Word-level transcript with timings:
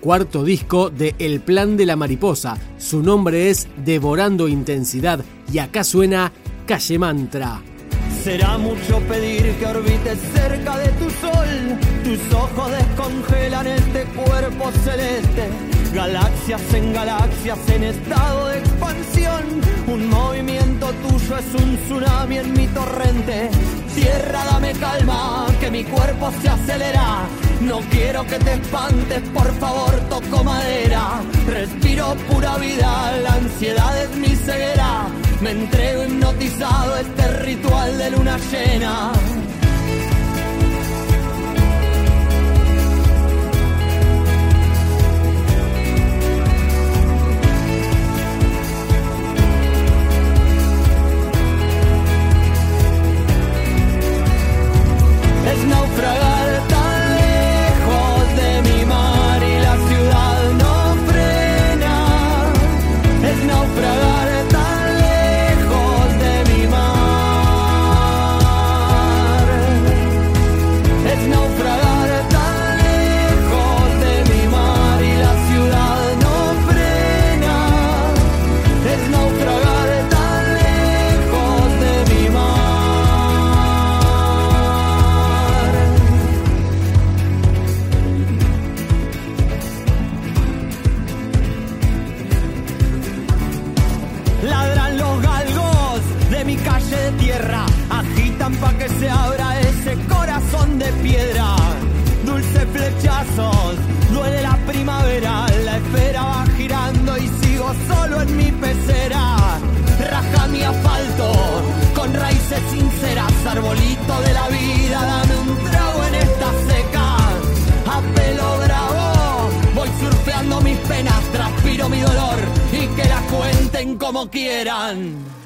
Cuarto 0.00 0.42
disco 0.42 0.90
de 0.90 1.14
El 1.18 1.40
Plan 1.40 1.76
de 1.76 1.86
la 1.86 1.96
Mariposa. 1.96 2.56
Su 2.78 3.02
nombre 3.02 3.50
es 3.50 3.68
Devorando 3.84 4.48
Intensidad 4.48 5.20
y 5.52 5.58
acá 5.58 5.84
suena 5.84 6.32
Calle 6.66 6.98
Mantra. 6.98 7.60
Será 8.24 8.58
mucho 8.58 8.98
pedir 9.08 9.54
que 9.54 9.66
orbites 9.66 10.18
cerca 10.34 10.76
de 10.78 10.88
tu 10.88 11.08
sol, 11.08 11.78
tus 12.04 12.34
ojos 12.34 12.70
descongelan 12.70 13.66
este 13.66 14.04
cuerpo 14.04 14.70
celeste, 14.84 15.48
galaxias 15.94 16.74
en 16.74 16.92
galaxias 16.92 17.58
en 17.70 17.84
estado 17.84 18.48
de 18.48 18.58
expansión, 18.58 19.42
un 19.86 20.10
movimiento 20.10 20.92
tuyo 21.08 21.38
es 21.38 21.62
un 21.62 21.76
tsunami 21.78 22.38
en 22.38 22.52
mi 22.52 22.66
torrente, 22.66 23.48
tierra 23.94 24.44
dame 24.44 24.72
calma, 24.72 25.46
que 25.58 25.70
mi 25.70 25.84
cuerpo 25.84 26.30
se 26.42 26.48
acelera, 26.50 27.26
no 27.60 27.80
quiero 27.90 28.26
que 28.26 28.38
te 28.38 28.54
espantes, 28.54 29.20
por 29.34 29.52
favor, 29.58 29.90
toco 30.08 30.44
madera. 30.44 31.20
Respiro 31.46 32.14
pura 32.28 32.56
vida, 32.58 33.18
la 33.22 33.34
ansiedad 33.34 34.02
es 34.02 34.16
mi 34.16 34.34
ceguera. 34.34 35.08
Me 35.40 35.50
entrego 35.52 36.04
hipnotizado 36.04 36.96
este 36.96 37.28
ritual 37.42 37.98
de 37.98 38.10
luna 38.10 38.38
llena. 38.50 39.12
Como 124.12 124.28
quieran. 124.28 125.39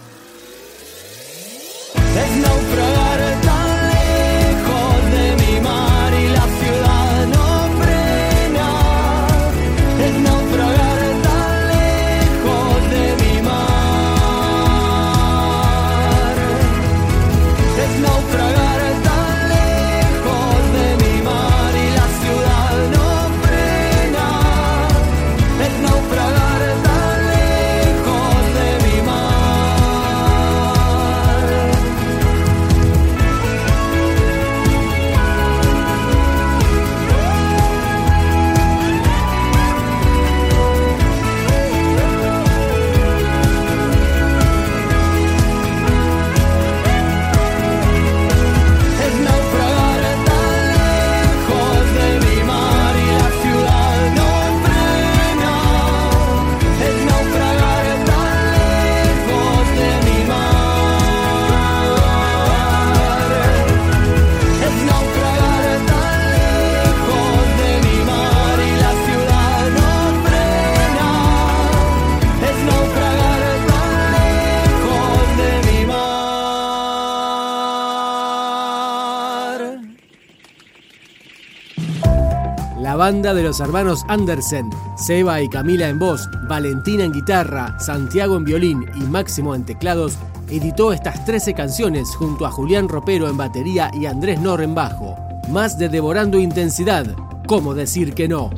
Banda 83.04 83.34
de 83.34 83.42
los 83.42 83.60
hermanos 83.60 84.02
Andersen, 84.08 84.70
Seba 84.96 85.42
y 85.42 85.50
Camila 85.50 85.90
en 85.90 85.98
voz, 85.98 86.26
Valentina 86.48 87.04
en 87.04 87.12
guitarra, 87.12 87.78
Santiago 87.78 88.34
en 88.34 88.46
violín 88.46 88.86
y 88.94 89.00
Máximo 89.00 89.54
en 89.54 89.62
teclados, 89.66 90.16
editó 90.48 90.90
estas 90.90 91.22
13 91.26 91.52
canciones 91.52 92.08
junto 92.16 92.46
a 92.46 92.50
Julián 92.50 92.88
Ropero 92.88 93.28
en 93.28 93.36
batería 93.36 93.90
y 93.92 94.06
Andrés 94.06 94.40
Nor 94.40 94.62
en 94.62 94.74
bajo. 94.74 95.18
Más 95.50 95.76
de 95.76 95.90
Devorando 95.90 96.38
Intensidad, 96.38 97.04
¿cómo 97.46 97.74
decir 97.74 98.14
que 98.14 98.26
no? 98.26 98.48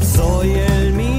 Soy 0.00 0.48
el 0.48 0.94
mismo 0.94 1.09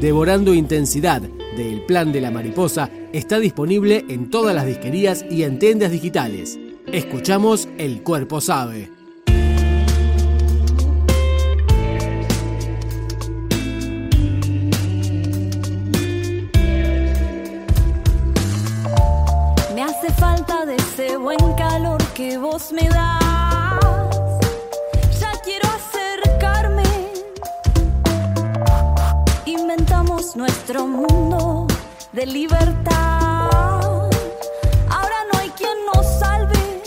Devorando 0.00 0.54
Intensidad 0.54 1.20
del 1.20 1.82
Plan 1.82 2.10
de 2.10 2.22
la 2.22 2.30
Mariposa 2.30 2.88
está 3.12 3.38
disponible 3.38 4.06
en 4.08 4.30
todas 4.30 4.54
las 4.54 4.64
disquerías 4.64 5.26
y 5.28 5.42
en 5.42 5.58
tiendas 5.58 5.90
digitales. 5.90 6.58
Escuchamos 6.90 7.68
El 7.76 8.02
Cuerpo 8.02 8.40
Sabe. 8.40 8.90
Me 19.74 19.82
hace 19.82 20.10
falta 20.14 20.64
de 20.64 20.76
ese 20.76 21.18
buen 21.18 21.38
calor 21.58 22.02
que 22.14 22.38
vos 22.38 22.72
me 22.72 22.88
das. 22.88 23.19
De 32.20 32.26
libertad. 32.26 33.48
Ahora 34.90 35.18
no 35.32 35.38
hay 35.38 35.48
quien 35.50 35.72
nos 35.86 36.06
salve 36.18 36.82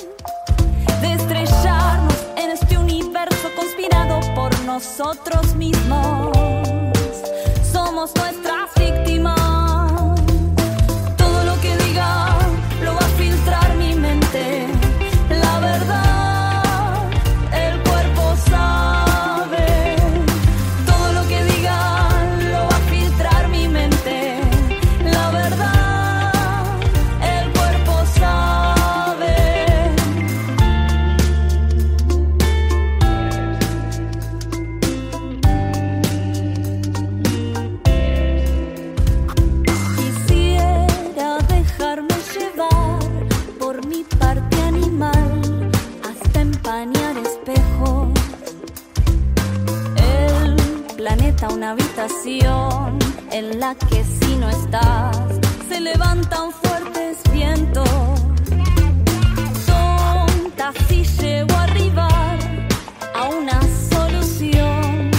de 1.02 1.13
estrellarnos 1.13 2.16
en 2.38 2.52
este 2.52 2.78
universo 2.78 3.50
conspirado 3.56 4.20
por 4.36 4.52
nosotros 4.60 5.56
mismos. 5.56 6.33
En 53.31 53.62
la 53.62 53.75
que 53.75 54.03
si 54.03 54.36
no 54.36 54.50
estás 54.50 55.15
se 55.69 55.79
levantan 55.79 56.51
fuertes 56.51 57.17
vientos. 57.31 57.88
Tonta 59.65 60.74
si 60.89 61.05
llego 61.05 61.53
a 61.53 61.63
arribar 61.63 62.39
a 63.15 63.29
una 63.29 63.62
solución 63.89 65.12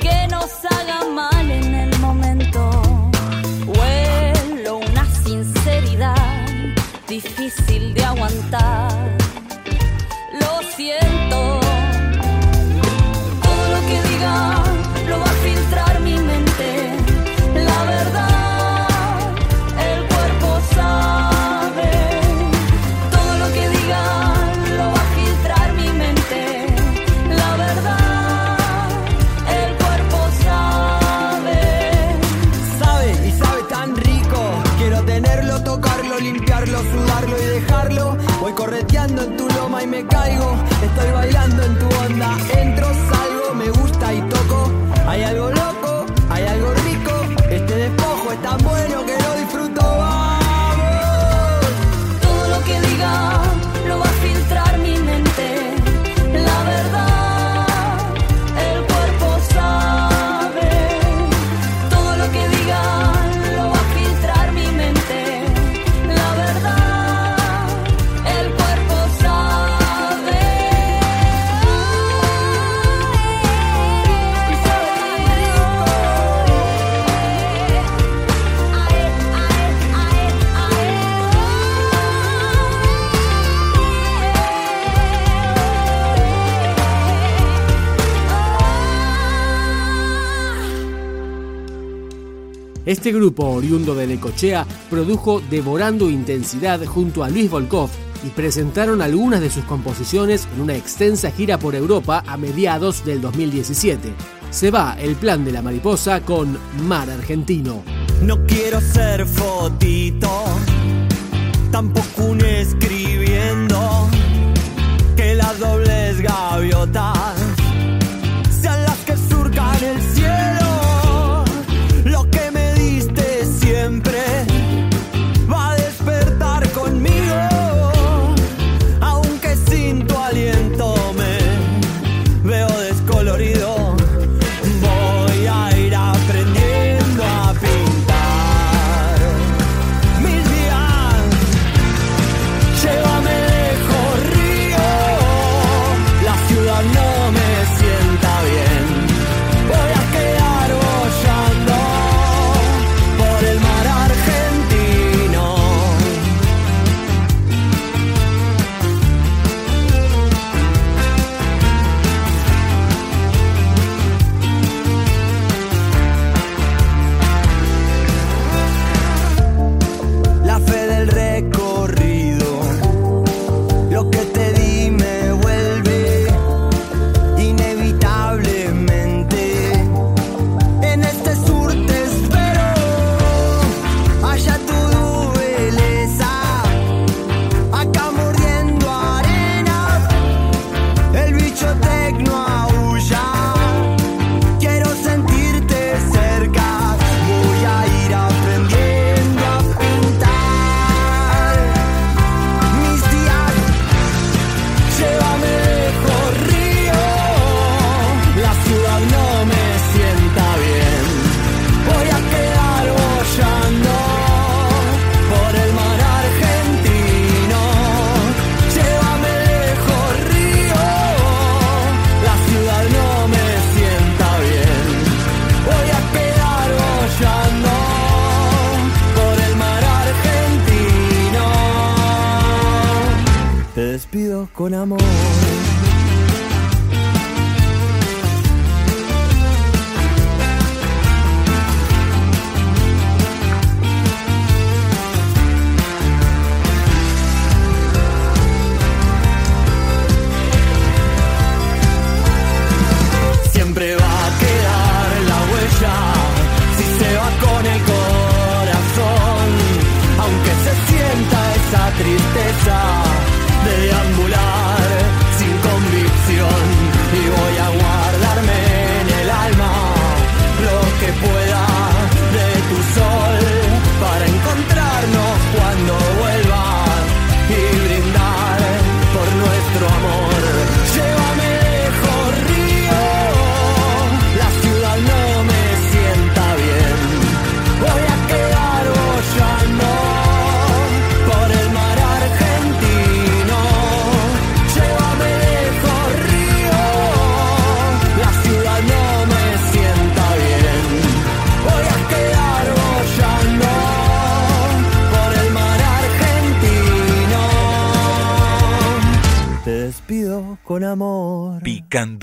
que 0.00 0.28
nos 0.28 0.64
haga 0.64 1.04
mal 1.14 1.50
en 1.50 1.74
el 1.74 1.98
momento. 1.98 3.10
Huelo 3.66 4.78
una 4.78 5.04
sinceridad 5.22 6.16
difícil 7.06 7.92
de 7.92 8.02
aguantar. 8.02 8.89
Sudarlo 36.66 37.38
y 37.38 37.46
dejarlo. 37.46 38.16
Voy 38.40 38.52
correteando 38.52 39.22
en 39.22 39.36
tu 39.36 39.48
loma 39.48 39.82
y 39.82 39.86
me 39.86 40.06
caigo. 40.06 40.56
Estoy 40.82 41.10
bailando 41.12 41.62
en 41.62 41.78
tu 41.78 41.86
onda. 42.04 42.36
Entro, 42.54 42.86
salgo, 42.86 43.54
me 43.54 43.70
gusta 43.70 44.14
y 44.14 44.20
toco. 44.22 44.70
Hay 45.06 45.22
algo 45.22 45.50
Este 92.86 93.12
grupo 93.12 93.44
oriundo 93.44 93.94
de 93.94 94.06
Necochea 94.06 94.66
produjo 94.88 95.42
Devorando 95.50 96.08
Intensidad 96.08 96.82
junto 96.86 97.22
a 97.22 97.28
Luis 97.28 97.50
Volkov 97.50 97.90
y 98.24 98.30
presentaron 98.30 99.02
algunas 99.02 99.42
de 99.42 99.50
sus 99.50 99.64
composiciones 99.64 100.48
en 100.54 100.62
una 100.62 100.76
extensa 100.76 101.30
gira 101.30 101.58
por 101.58 101.74
Europa 101.74 102.24
a 102.26 102.38
mediados 102.38 103.04
del 103.04 103.20
2017. 103.20 104.14
Se 104.50 104.70
va 104.70 104.96
el 104.98 105.14
plan 105.16 105.44
de 105.44 105.52
la 105.52 105.60
mariposa 105.60 106.22
con 106.22 106.58
Mar 106.86 107.10
Argentino. 107.10 107.82
No 108.22 108.44
quiero 108.46 108.80
ser 108.80 109.26
fotito, 109.26 110.30
tampoco 111.70 112.24
un 112.24 112.40
escribiendo 112.44 114.08
que 115.16 115.34
las 115.34 115.58
dobles 115.58 116.20
gaviotas 116.20 117.39
despido 234.00 234.48
con 234.54 234.72
amor. 234.72 234.98